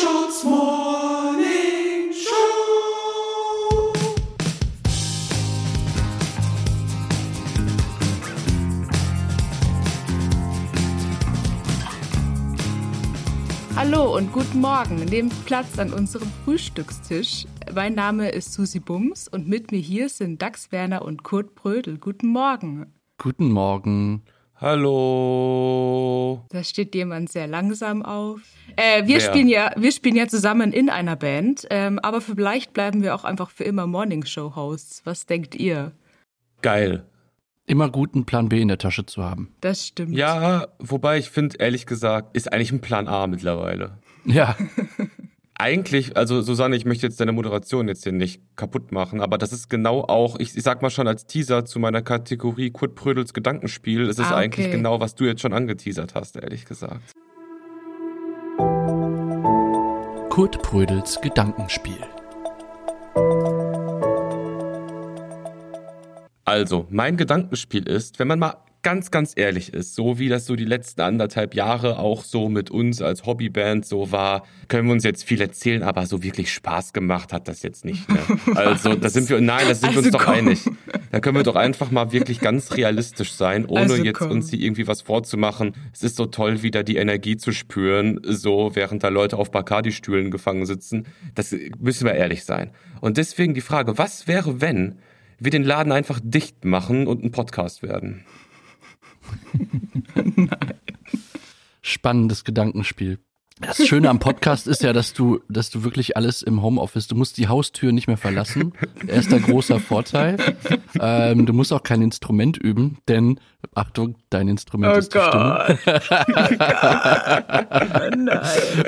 [0.00, 2.32] Mundschutz Morning Show.
[13.76, 15.04] Hallo und guten Morgen.
[15.04, 17.46] Nehmt Platz an unserem Frühstückstisch.
[17.74, 21.98] Mein Name ist Susi Bums und mit mir hier sind Dax Werner und Kurt Brödel.
[21.98, 22.94] Guten Morgen.
[23.18, 24.22] Guten Morgen.
[24.60, 26.44] Hallo.
[26.50, 28.40] Da steht jemand sehr langsam auf.
[28.76, 29.20] Äh, wir Wer?
[29.20, 33.24] spielen ja, wir spielen ja zusammen in einer Band, ähm, aber vielleicht bleiben wir auch
[33.24, 35.00] einfach für immer Morning Show Hosts.
[35.06, 35.92] Was denkt ihr?
[36.60, 37.06] Geil.
[37.66, 39.54] Immer gut, einen Plan B in der Tasche zu haben.
[39.62, 40.14] Das stimmt.
[40.14, 43.96] Ja, wobei ich finde, ehrlich gesagt, ist eigentlich ein Plan A mittlerweile.
[44.26, 44.56] Ja,
[45.60, 49.52] Eigentlich, also Susanne, ich möchte jetzt deine Moderation jetzt hier nicht kaputt machen, aber das
[49.52, 53.34] ist genau auch, ich, ich sag mal schon als Teaser zu meiner Kategorie Kurt Prödels
[53.34, 54.44] Gedankenspiel, es ist Ah, okay.
[54.44, 57.12] eigentlich genau, was du jetzt schon angeteasert hast, ehrlich gesagt.
[60.30, 61.98] Kurt Prödels Gedankenspiel.
[66.46, 70.56] Also, mein Gedankenspiel ist, wenn man mal ganz, ganz ehrlich ist, so wie das so
[70.56, 75.04] die letzten anderthalb Jahre auch so mit uns als Hobbyband so war, können wir uns
[75.04, 78.08] jetzt viel erzählen, aber so wirklich Spaß gemacht hat das jetzt nicht.
[78.08, 78.18] Ne?
[78.54, 80.34] Also, da sind wir, nein, da sind wir Also uns doch komm.
[80.34, 80.64] einig.
[81.12, 84.30] Da können wir doch einfach mal wirklich ganz realistisch sein, ohne Also jetzt komm.
[84.30, 85.74] uns hier irgendwie was vorzumachen.
[85.92, 90.30] Es ist so toll, wieder die Energie zu spüren, so während da Leute auf Bacardi-Stühlen
[90.30, 91.06] gefangen sitzen.
[91.34, 92.70] Das müssen wir ehrlich sein.
[93.00, 94.98] Und deswegen die Frage, was wäre, wenn
[95.38, 98.24] wir den Laden einfach dicht machen und ein Podcast werden?
[101.82, 103.18] Spannendes Gedankenspiel.
[103.60, 107.14] Das Schöne am Podcast ist ja, dass du, dass du wirklich alles im Homeoffice, du
[107.14, 108.72] musst die Haustür nicht mehr verlassen.
[109.06, 110.38] Erster großer Vorteil.
[110.98, 113.38] Ähm, du musst auch kein Instrument üben, denn,
[113.74, 115.78] Achtung, dein Instrument Oh ist die Stimme.
[118.16, 118.30] Nein.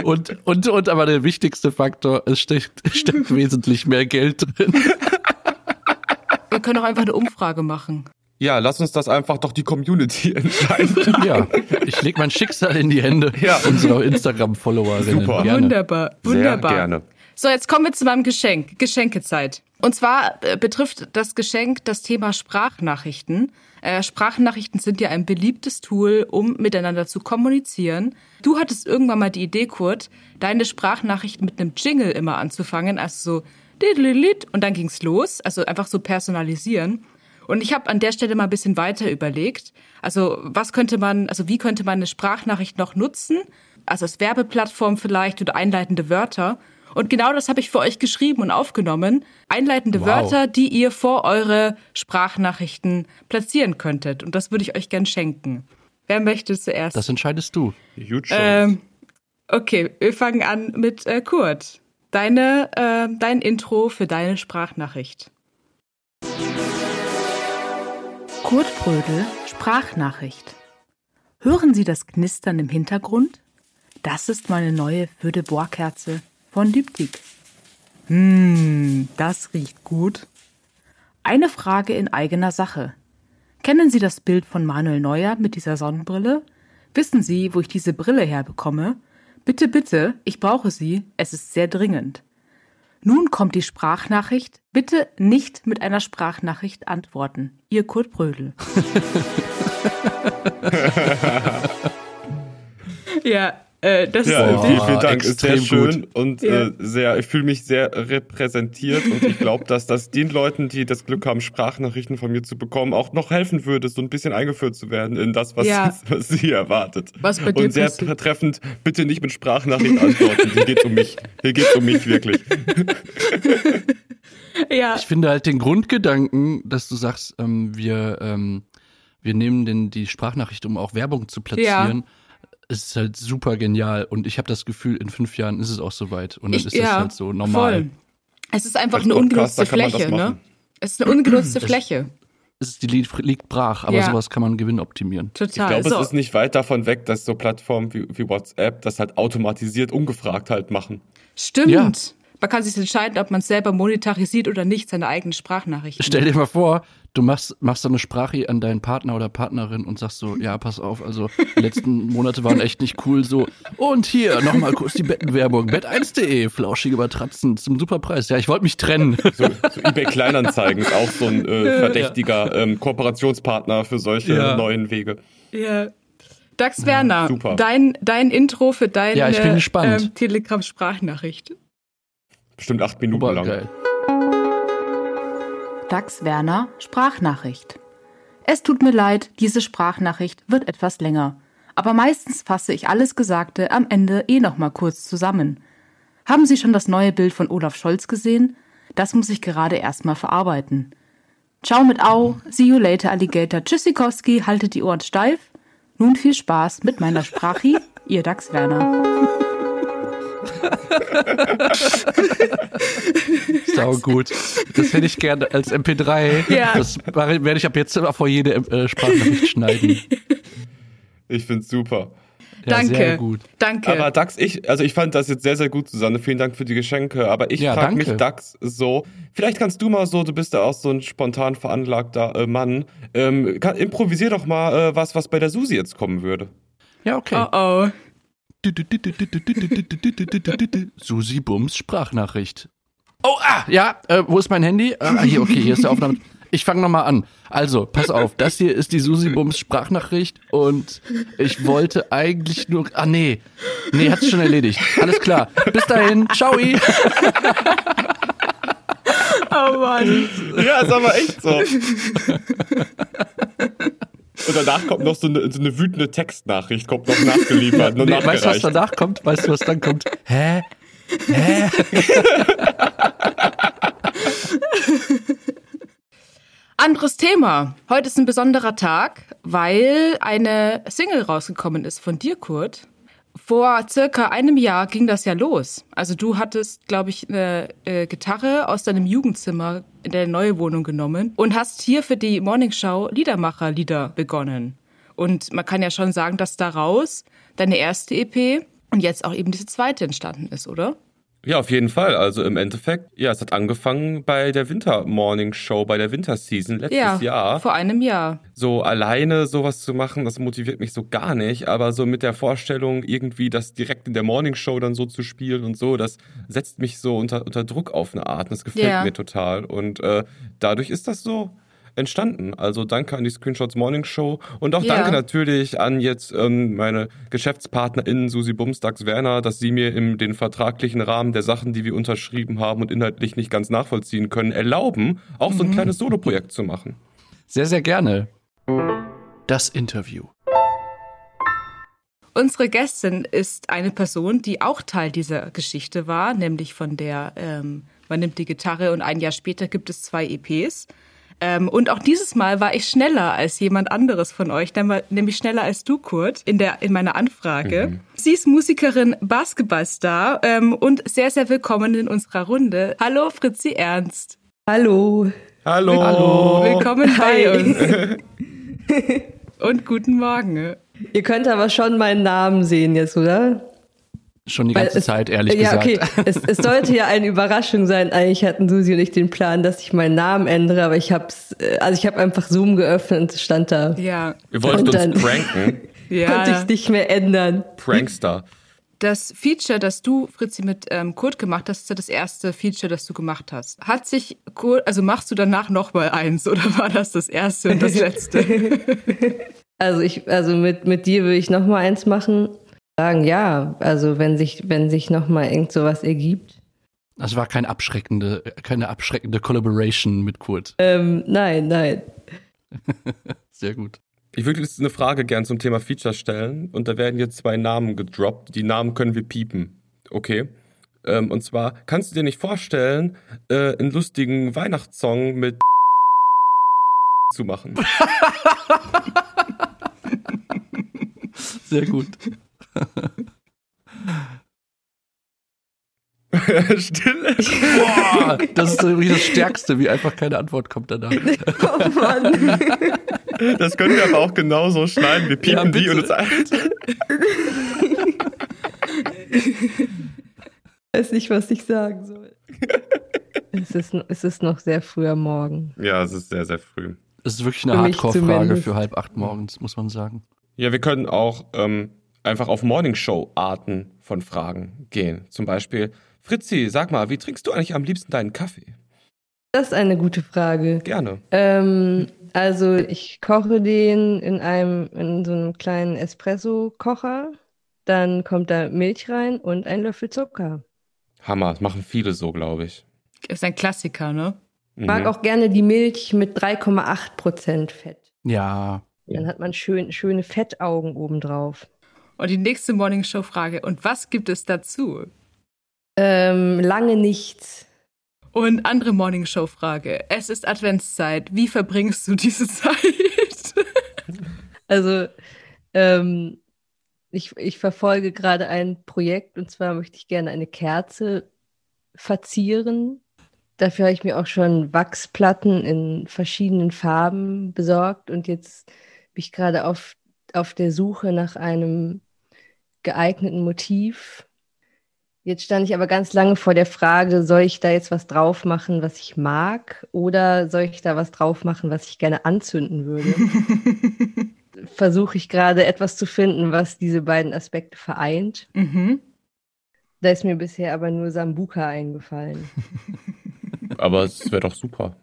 [0.05, 4.73] Und, und, und aber der wichtigste Faktor, es steckt, steckt wesentlich mehr Geld drin.
[6.51, 8.07] Wir können auch einfach eine Umfrage machen.
[8.43, 11.15] Ja, lass uns das einfach doch die Community entscheiden.
[11.25, 11.47] Ja,
[11.87, 13.61] ich leg mein Schicksal in die Hände Ja.
[13.69, 15.21] unserer Instagram-Followerinnen.
[15.21, 15.45] Super.
[15.45, 15.63] Gerne.
[15.63, 16.71] Wunderbar, wunderbar.
[16.71, 17.03] Sehr gerne.
[17.37, 19.63] So, jetzt kommen wir zu meinem Geschenk, Geschenkezeit.
[19.81, 23.53] Und zwar äh, betrifft das Geschenk das Thema Sprachnachrichten.
[23.81, 28.17] Äh, Sprachnachrichten sind ja ein beliebtes Tool, um miteinander zu kommunizieren.
[28.43, 33.39] Du hattest irgendwann mal die Idee, Kurt, deine Sprachnachrichten mit einem Jingle immer anzufangen, also
[33.39, 33.43] so
[34.53, 37.05] und dann ging's los, also einfach so personalisieren.
[37.47, 39.73] Und ich habe an der Stelle mal ein bisschen weiter überlegt.
[40.01, 43.43] Also was könnte man, also wie könnte man eine Sprachnachricht noch nutzen?
[43.87, 46.59] Also als Werbeplattform vielleicht oder einleitende Wörter.
[46.95, 49.25] Und genau das habe ich für euch geschrieben und aufgenommen.
[49.49, 50.07] Einleitende Wow.
[50.07, 54.23] Wörter, die ihr vor eure Sprachnachrichten platzieren könntet.
[54.23, 55.65] Und das würde ich euch gern schenken.
[56.07, 56.95] Wer möchte zuerst?
[56.97, 57.73] Das entscheidest du.
[57.97, 58.43] Huge Chance.
[58.43, 58.81] ähm,
[59.49, 61.81] okay, wir fangen an mit äh, Kurt.
[62.11, 65.31] Deine, äh, dein Intro für deine Sprachnachricht.
[68.43, 70.55] Kurt Brödel, Sprachnachricht.
[71.41, 73.41] Hören Sie das Knistern im Hintergrund?
[74.03, 76.21] Das ist meine neue Feu de Bois Kerze
[76.51, 77.19] von Diptyque.
[78.09, 80.27] Hm, das riecht gut.
[81.23, 82.95] Eine Frage in eigener Sache.
[83.63, 86.43] Kennen Sie das Bild von Manuel Neuer mit dieser Sonnenbrille?
[86.95, 88.97] Wissen Sie, wo ich diese Brille herbekomme?
[89.45, 92.23] Bitte, bitte, ich brauche sie, es ist sehr dringend.
[93.05, 94.61] Nun kommt die Sprachnachricht.
[94.73, 97.59] Bitte nicht mit einer Sprachnachricht antworten.
[97.69, 98.55] Ihr Kurt Brödel.
[103.25, 105.25] ja, äh, das Ja, Boah, vielen, vielen Dank.
[105.25, 106.09] Ist sehr extrem schön gut.
[106.15, 106.69] und Ja.
[106.69, 110.87] äh, sehr, ich fühle mich sehr repräsentiert und ich glaube, dass das den Leuten, die
[110.87, 114.33] das Glück haben, Sprachnachrichten von mir zu bekommen, auch noch helfen würde, so ein bisschen
[114.33, 115.95] eingeführt zu werden in das, was, Ja.
[116.09, 117.11] was sie erwartet.
[117.21, 118.21] Was bei dir und sehr passiert.
[118.21, 120.51] treffend, bitte nicht mit Sprachnachrichten antworten.
[120.55, 121.17] Hier geht's um mich.
[121.43, 122.41] Hier geht's um mich wirklich.
[124.71, 128.63] ja, Ich finde halt den Grundgedanken, dass du sagst, ähm, wir, ähm,
[129.23, 132.05] wir nehmen den, die Sprachnachricht, um auch Werbung zu platzieren.
[132.79, 135.93] Ist halt super genial und ich habe das Gefühl, in fünf Jahren ist es auch
[135.93, 137.73] soweit und dann ich, ist das ja, halt so normal.
[137.73, 137.91] Voll.
[138.53, 140.37] Es ist einfach Als eine ungenutzte das Fläche, ne?
[140.81, 142.11] Es ist eine ungenutzte Fläche.
[142.61, 144.07] Es ist, die liegt, liegt brach, aber Ja.
[144.07, 145.33] sowas kann man gewinnoptimieren.
[145.35, 145.49] Total.
[145.49, 146.01] Ich glaube, so.
[146.01, 149.91] es ist nicht weit davon weg, dass so Plattformen wie, wie WhatsApp das halt automatisiert
[149.91, 151.01] ungefragt halt machen.
[151.35, 151.71] Stimmt.
[151.71, 151.91] Ja.
[152.41, 156.05] Man kann sich entscheiden, ob man es selber monetarisiert oder nicht, seine eigenen Sprachnachrichten.
[156.05, 159.85] Stell dir mal vor, du machst, machst so eine Sprache an deinen Partner oder Partnerin
[159.85, 163.47] und sagst so, ja, pass auf, also die letzten Monate waren echt nicht cool, so.
[163.77, 168.29] Und hier, nochmal kurz die Bettenwerbung, bett1.de, flauschige Matratzen zum Superpreis.
[168.29, 169.17] Ja, ich wollte mich trennen.
[169.35, 174.57] So, so eBay Kleinanzeigen ist auch so ein äh, verdächtiger ähm, Kooperationspartner für solche Ja.
[174.57, 175.19] neuen Wege.
[175.53, 175.89] Ja.
[176.57, 177.57] Dax Werner, super.
[177.57, 181.53] dein, dein Intro für deine Ja, ähm, Telegram-Sprachnachricht.
[182.57, 183.45] Bestimmt acht Minuten Super lang.
[183.47, 183.69] geil.
[185.89, 187.79] Dax Werner, Sprachnachricht.
[188.45, 191.37] Es tut mir leid, diese Sprachnachricht wird etwas länger.
[191.75, 195.61] Aber meistens fasse ich alles Gesagte am Ende eh noch mal kurz zusammen.
[196.25, 198.57] Haben Sie schon das neue Bild von Olaf Scholz gesehen?
[198.95, 200.95] Das muss ich gerade erstmal verarbeiten.
[201.63, 205.39] Ciao mit Au, see you later Alligator, Tschüssikowski, haltet die Ohren steif.
[205.99, 209.52] Nun viel Spaß mit meiner Sprachi, Ihr Dax Werner.
[213.75, 214.31] Sau gut.
[214.75, 216.53] Das hätte ich gerne als MP3.
[216.53, 216.75] Ja.
[216.77, 219.99] Das werde ich ab jetzt immer vor jede äh, Sprachnachricht schneiden.
[221.29, 222.11] Ich find's super.
[222.67, 222.95] Ja, Danke.
[222.95, 223.41] Sehr gut.
[223.59, 223.91] Danke.
[223.91, 226.19] Aber Dax, ich, also ich fand das jetzt sehr, sehr gut, Susanne.
[226.19, 227.29] Vielen Dank für die Geschenke.
[227.29, 228.09] Aber ich Ja, frage mich.
[228.13, 232.35] Dax, so, vielleicht kannst du mal so, du bist ja auch so ein spontan veranlagter
[232.37, 232.85] äh, Mann.
[233.15, 236.49] Ähm, kann, improvisier doch mal äh, was, was bei der Susi jetzt kommen würde.
[237.05, 237.47] Ja, okay.
[237.53, 237.89] oh oh.
[240.97, 242.69] Susi Bums Sprachnachricht.
[243.25, 244.95] Oh, ah, ja, äh, wo ist mein Handy?
[244.99, 246.19] Ah, hier, okay, hier ist der Aufnahme.
[246.51, 247.25] Ich fange nochmal an.
[247.49, 251.01] Also, pass auf, das hier ist die Susi Bums Sprachnachricht und
[251.39, 252.89] ich wollte eigentlich nur.
[252.93, 253.41] Ah, nee.
[253.93, 254.79] Nee, hat's schon erledigt.
[255.01, 255.49] Alles klar.
[255.73, 256.29] Bis dahin.
[256.35, 256.55] Ciao.
[259.55, 260.29] Oh Mann.
[260.57, 261.63] Ja, ist aber echt so.
[264.47, 268.25] Und danach kommt noch so eine, so eine wütende Textnachricht, kommt noch nachgeliefert, nur Nee,
[268.25, 269.25] weißt du, was danach kommt?
[269.25, 270.05] Weißt du, was dann kommt?
[270.25, 270.63] Hä?
[271.27, 271.71] Hä?
[276.77, 277.77] Anderes Thema.
[277.89, 282.89] Heute ist ein besonderer Tag, weil eine Single rausgekommen ist von dir, Kurt.
[283.35, 285.85] Vor circa einem Jahr ging das ja los.
[285.93, 290.85] Also du hattest, glaube ich, eine äh, Gitarre aus deinem Jugendzimmer in deine neue Wohnung
[290.85, 294.77] genommen und hast hier für die Morningshow Liedermacher-Lieder begonnen.
[295.17, 297.25] Und man kann ja schon sagen, dass daraus
[297.57, 300.97] deine erste EP und jetzt auch eben diese zweite entstanden ist, oder?
[301.45, 302.15] Ja, auf jeden Fall.
[302.15, 306.79] Also im Endeffekt, ja, es hat angefangen bei der Winter Morning Show, bei der Winterseason
[306.79, 307.59] letztes ja, Jahr.
[307.59, 308.39] vor einem Jahr.
[308.55, 311.67] So alleine sowas zu machen, das motiviert mich so gar nicht.
[311.67, 315.25] Aber so mit der Vorstellung, irgendwie das direkt in der Morning Show dann so zu
[315.25, 318.45] spielen und so, das setzt mich so unter, unter Druck auf eine Art.
[318.47, 319.03] Und das gefällt Ja.
[319.03, 319.65] mir total.
[319.65, 320.23] Und äh,
[320.61, 321.51] dadurch ist das so
[321.97, 322.55] entstanden.
[322.55, 324.97] Also danke an die Screenshots Morning Show und auch Ja.
[324.97, 330.35] danke natürlich an jetzt ähm, meine GeschäftspartnerInnen Susi Bumstags Werner, dass sie mir in den
[330.35, 335.21] vertraglichen Rahmen der Sachen, die wir unterschrieben haben und inhaltlich nicht ganz nachvollziehen können, erlauben,
[335.39, 336.97] auch so ein kleines Soloprojekt zu machen.
[337.47, 338.29] Sehr, sehr gerne.
[339.47, 340.25] Das Interview.
[342.35, 347.83] Unsere Gästin ist eine Person, die auch Teil dieser Geschichte war, nämlich von der ähm,
[348.09, 350.87] Man nimmt die Gitarre und ein Jahr später gibt es zwei EPs.
[351.45, 355.37] Ähm, und auch dieses Mal war ich schneller als jemand anderes von euch, nämlich- nämlich
[355.37, 357.99] schneller als du, Kurt, in, der, in meiner Anfrage.
[358.15, 362.97] Sie ist Musikerin, Basketballstar ähm, und sehr, sehr willkommen in unserer Runde.
[363.01, 364.39] Hallo, Fritzi Ernst.
[364.71, 365.33] Hallo.
[365.65, 366.01] Hallo.
[366.01, 366.63] Hallo.
[366.65, 367.59] Willkommen bei Hi.
[367.59, 367.77] uns.
[369.61, 370.77] und guten Morgen.
[371.13, 373.69] Ihr könnt aber schon meinen Namen sehen jetzt, oder?
[374.49, 375.87] Schon die Weil ganze es- Zeit, ehrlich ja, gesagt.
[376.19, 376.23] okay.
[376.25, 378.13] Es, es sollte ja eine Überraschung sein.
[378.13, 381.53] Eigentlich hatten Susi und ich den Plan, dass ich meinen Namen ändere, aber ich hab's,
[381.61, 383.95] äh, also ich habe einfach Zoom geöffnet und es stand da.
[383.97, 385.81] Ja, Ihr wolltet Und uns dann- pranken.
[386.09, 386.61] Konnte ja.
[386.61, 387.65] ich nicht mehr ändern.
[387.77, 388.45] Prankster.
[388.99, 392.89] Das Feature, das du, Fritzi, mit ähm, Kurt gemacht hast, ist ja das erste Feature,
[392.89, 393.81] das du gemacht hast.
[393.81, 397.71] Hat sich Kurt, also machst du danach noch mal eins oder war das das erste
[397.71, 398.45] und das letzte?
[399.79, 402.51] Also ich, also mit, mit dir will ich noch mal eins machen.
[402.99, 406.61] Sagen, ja, also wenn sich, wenn sich noch mal irgend sowas ergibt.
[407.17, 410.75] Das war kein abschreckende, keine abschreckende Collaboration mit Kurt.
[410.79, 412.03] Ähm, nein, nein.
[413.51, 414.01] Sehr gut.
[414.35, 417.57] Ich würde jetzt eine Frage gern zum Thema Feature stellen und da werden jetzt zwei
[417.57, 418.55] Namen gedroppt.
[418.55, 419.81] Die Namen können wir piepen.
[420.11, 420.49] Okay.
[421.05, 423.17] Ähm, und zwar, kannst du dir nicht vorstellen,
[423.49, 425.61] äh, einen lustigen Weihnachtssong mit
[427.35, 427.75] zu machen?
[431.35, 432.09] Sehr gut.
[436.79, 437.37] Stille.
[437.37, 441.13] Boah, das ist übrigens das Stärkste, wie einfach keine Antwort kommt danach.
[441.63, 442.59] Oh Mann.
[443.59, 445.29] Das können wir aber auch genauso schneiden.
[445.29, 446.09] Wir piepen Ja, die und uns
[450.93, 452.37] weiß nicht, was ich sagen soll.
[453.53, 455.75] Es ist, es ist noch sehr früh am Morgen.
[455.79, 456.97] Ja, es ist sehr, sehr früh.
[457.25, 460.25] Das ist wirklich eine Hardcore-Frage für halb acht morgens, muss man sagen.
[460.57, 461.91] Ja, wir können auch ähm,
[462.23, 465.27] einfach auf Morningshow-Arten von Fragen gehen.
[465.31, 468.75] Zum Beispiel, Fritzi, sag mal, wie trinkst du eigentlich am liebsten deinen Kaffee?
[469.53, 470.79] Das ist eine gute Frage.
[470.79, 471.21] Gerne.
[471.31, 477.33] Ähm, also ich koche den in einem, in so einem kleinen Espresso-Kocher.
[477.85, 480.65] Dann kommt da Milch rein und ein Löffel Zucker.
[481.23, 482.85] Hammer, das machen viele so, glaube ich.
[483.29, 484.35] Ist ein Klassiker, ne?
[484.77, 485.07] Ich mag Mhm.
[485.07, 487.99] auch gerne die Milch mit 3,8 Prozent Fett.
[488.25, 491.69] Ja, Dann hat man schön, schöne Fettaugen obendrauf.
[492.23, 493.63] Und die nächste Morning Show Frage.
[493.63, 495.07] Und was gibt es dazu?
[495.97, 497.67] Ähm, lange nichts.
[498.31, 500.09] Und andere Morning Show Frage.
[500.09, 501.35] Es ist Adventszeit.
[501.35, 502.77] Wie verbringst du diese Zeit?
[504.69, 505.09] Also,
[505.75, 506.41] ähm,
[507.11, 511.29] ich, ich verfolge gerade ein Projekt und zwar möchte ich gerne eine Kerze
[511.97, 513.01] verzieren.
[513.57, 518.75] Dafür habe ich mir auch schon Wachsplatten in verschiedenen Farben besorgt und jetzt bin
[519.25, 519.95] ich gerade auf,
[520.35, 522.01] auf der Suche nach einem
[522.83, 524.27] geeigneten Motiv.
[525.25, 528.45] Jetzt stand ich aber ganz lange vor der Frage, soll ich da jetzt was drauf
[528.45, 532.87] machen, was ich mag, oder soll ich da was drauf machen, was ich gerne anzünden
[532.87, 533.15] würde?
[534.67, 538.49] versuche ich gerade etwas zu finden, was diese beiden Aspekte vereint.
[538.55, 539.01] mhm.
[540.01, 542.51] Da ist mir bisher aber nur Sambuka eingefallen.
[543.79, 544.97] Aber es wäre doch super.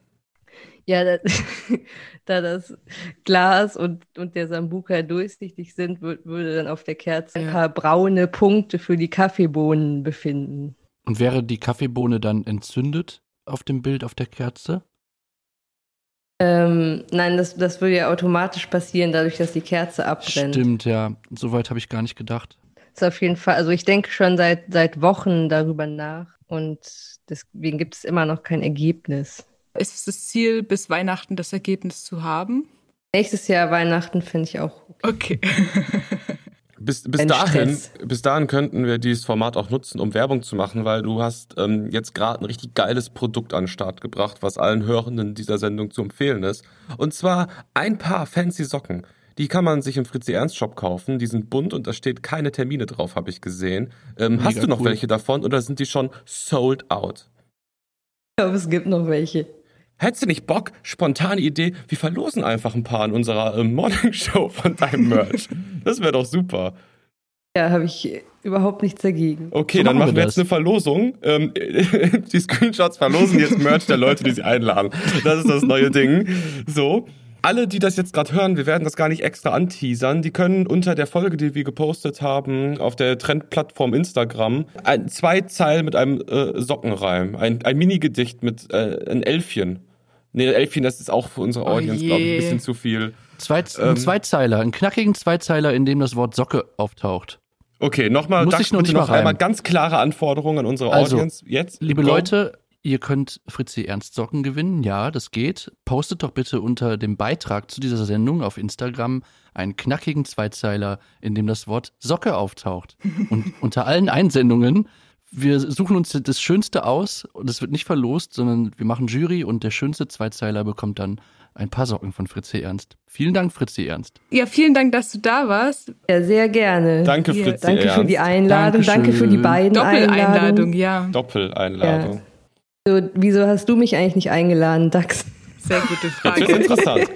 [0.89, 1.17] Ja, da,
[2.25, 2.75] da das
[3.23, 7.51] Glas und, und der Sambuka durchsichtig sind, wür- würde dann auf der Kerze ein Ja.
[7.51, 10.75] paar braune Punkte für die Kaffeebohnen befinden.
[11.05, 14.83] und wäre die Kaffeebohne dann entzündet auf dem Bild auf der Kerze?
[16.41, 20.55] Ähm, nein, das, das würde ja automatisch passieren, dadurch, dass die Kerze abbrennt.
[20.55, 21.15] Stimmt, ja.
[21.31, 22.57] Soweit habe ich gar nicht gedacht.
[22.93, 26.79] Das ist auf jeden Fall, also ich denke schon seit, seit Wochen darüber nach und
[27.29, 29.45] deswegen gibt es immer noch kein Ergebnis.
[29.77, 32.67] Ist es das Ziel, bis Weihnachten das Ergebnis zu haben?
[33.13, 35.39] Nächstes Jahr Weihnachten finde ich auch Okay.
[36.81, 37.91] Bis, bis, Ein dahin, Stress.
[38.05, 41.55] bis dahin könnten wir dieses Format auch nutzen, um Werbung zu machen, weil du hast
[41.57, 45.57] ähm, jetzt gerade ein richtig geiles Produkt an den Start gebracht, was allen Hörenden dieser
[45.57, 46.63] Sendung zu empfehlen ist.
[46.97, 49.05] Und zwar ein paar fancy Socken.
[49.37, 51.19] Die kann man sich im Fritzi Ernst Shop kaufen.
[51.19, 53.91] Die sind bunt und da steht keine Termine drauf, habe ich gesehen.
[54.17, 54.85] Ähm, hast du noch cool.
[54.85, 57.29] welche davon oder sind die schon sold out?
[58.37, 59.47] Ich glaube, es gibt noch welche.
[59.99, 64.13] Hättest du nicht Bock, spontane Idee, wir verlosen einfach ein paar in unserer ähm, Morning
[64.13, 65.47] Show von deinem Merch.
[65.83, 66.73] Das wäre doch super.
[67.55, 69.47] Ja, habe ich überhaupt nichts dagegen.
[69.51, 71.17] Okay, So dann machen wir wir jetzt eine Verlosung.
[71.23, 71.53] Ähm,
[72.31, 74.91] die Screenshots verlosen jetzt Merch der Leute, die sie einladen.
[75.23, 76.27] Das ist das neue Ding.
[76.67, 77.07] So.
[77.41, 80.67] Alle, die das jetzt gerade hören, wir werden das gar nicht extra anteasern, die können
[80.67, 85.95] unter der Folge, die wir gepostet haben, auf der Trendplattform Instagram, ein, zwei Zeilen mit
[85.95, 89.79] einem äh, Sockenreim, ein, ein Minigedicht mit äh, ein Elfchen.
[90.31, 93.13] Nee, Elfchen, das ist auch für unsere Oh Audience, glaube ich, ein bisschen zu viel.
[93.37, 93.89] Zwei, Ähm.
[93.89, 97.39] ein Zweizeiler, einen knackigen Zweizeiler, in dem das Wort Socke auftaucht.
[97.79, 101.15] Okay, nochmal, Muss Dax, ich noch nicht noch einmal ganz klare Anforderungen an unsere Also,
[101.15, 101.43] Audience.
[101.47, 102.09] Jetzt, Liebe go.
[102.09, 104.83] Leute, ihr könnt Fritzi Ernst Socken gewinnen.
[104.83, 105.71] Ja, das geht.
[105.85, 111.35] Postet doch bitte unter dem Beitrag zu dieser Sendung auf Instagram einen knackigen Zweizeiler, in
[111.35, 112.97] dem das Wort Socke auftaucht.
[113.29, 114.89] Und unter allen Einsendungen,
[115.31, 119.43] wir suchen uns das Schönste aus und es wird nicht verlost, sondern wir machen Jury
[119.43, 121.21] und der schönste Zweizeiler bekommt dann
[121.55, 122.95] ein paar Socken von Fritzi Ernst.
[123.07, 124.19] Vielen Dank, Fritzi Ernst.
[124.29, 125.91] Ja, vielen Dank, dass du da warst.
[126.09, 127.03] Ja, sehr gerne.
[127.03, 128.17] Danke, Hier, Fritzi Danke für die.
[128.19, 129.41] Einladung, danke für die Dankeschön.
[129.41, 130.73] beiden Doppeleinladung, Einladungen.
[130.73, 131.07] ja.
[131.11, 132.21] Doppeleinladung.
[132.87, 135.25] So, wieso hast du mich eigentlich nicht eingeladen, Dax?
[135.59, 136.45] Sehr gute Das ist Frage.
[136.45, 137.09] interessant.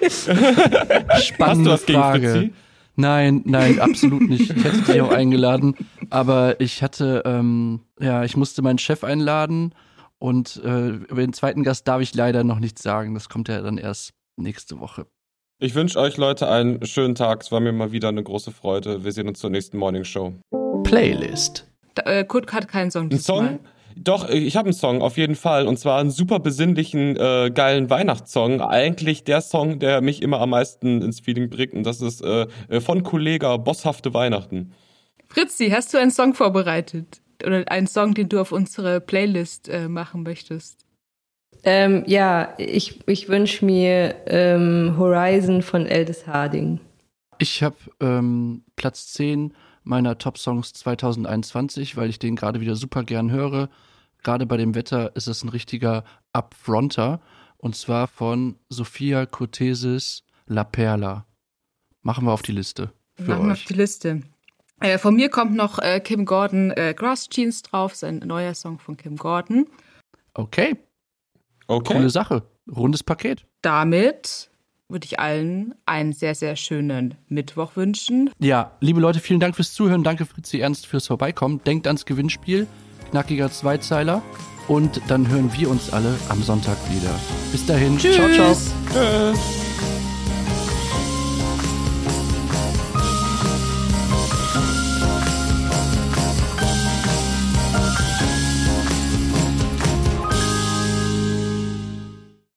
[1.24, 2.29] Spannende was gegen Frage.
[2.32, 2.53] Fritzi?
[2.95, 4.51] Nein, nein, absolut nicht.
[4.55, 5.75] Ich hätte dich auch eingeladen,
[6.09, 9.73] aber ich hatte, ähm, ja, ich musste meinen Chef einladen
[10.19, 13.13] und äh, über den zweiten Gast darf ich leider noch nichts sagen.
[13.13, 15.07] Das kommt ja dann erst nächste Woche.
[15.59, 17.41] Ich wünsche euch Leute einen schönen Tag.
[17.41, 19.03] Es war mir mal wieder eine große Freude.
[19.03, 20.33] Wir sehen uns zur nächsten Morning Show.
[20.83, 21.67] Playlist.
[21.95, 23.19] Da, äh, Kurt hat keinen Song Ein.
[23.19, 23.59] Song?
[23.95, 27.89] Doch, ich habe einen Song auf jeden Fall und zwar einen super besinnlichen, äh, geilen
[27.89, 28.62] Weihnachtssong.
[28.62, 32.47] Eigentlich der Song, der mich immer am meisten ins Feeling bringt und das ist äh,
[32.81, 34.73] von Kollega Bosshafte Weihnachten.
[35.27, 37.21] Fritzi, hast du einen Song vorbereitet?
[37.45, 40.85] Oder einen Song, den du auf unsere Playlist äh, machen möchtest?
[41.63, 46.79] Ähm, ja, ich, ich wünsche mir ähm, Horizon von Eldis Harding.
[47.39, 53.31] Ich habe ähm, Platz 10 meiner Top-Songs 2021, weil ich den gerade wieder super gern
[53.31, 53.69] höre.
[54.23, 57.21] Gerade bei dem Wetter ist es ein richtiger Upfronter.
[57.57, 61.25] Und zwar von Sophia Cortesis La Perla.
[62.01, 63.65] Machen wir auf die Liste für Machen wir auf euch.
[63.65, 64.21] die Liste.
[64.79, 68.79] Äh, von mir kommt noch äh, Kim Gordon äh, Grass Jeans drauf, sein neuer Song
[68.79, 69.67] von Kim Gordon.
[70.33, 70.75] Okay,
[71.67, 71.93] Okay.
[71.93, 72.43] coole Sache.
[72.69, 73.45] Rundes Paket.
[73.61, 74.49] Damit
[74.93, 78.29] würde ich allen einen sehr, sehr schönen Mittwoch wünschen.
[78.39, 80.03] Ja, liebe Leute, vielen Dank fürs Zuhören.
[80.03, 81.62] Danke Fritzi Ernst fürs Vorbeikommen.
[81.65, 82.67] Denkt ans Gewinnspiel.
[83.12, 84.21] Knackiger Zweizeiler.
[84.69, 87.13] Und dann hören wir uns alle am Sonntag wieder.
[87.51, 87.97] Bis dahin.
[87.97, 88.15] Tschüss.
[88.15, 88.53] Ciao, ciao.
[88.53, 89.62] Tschüss.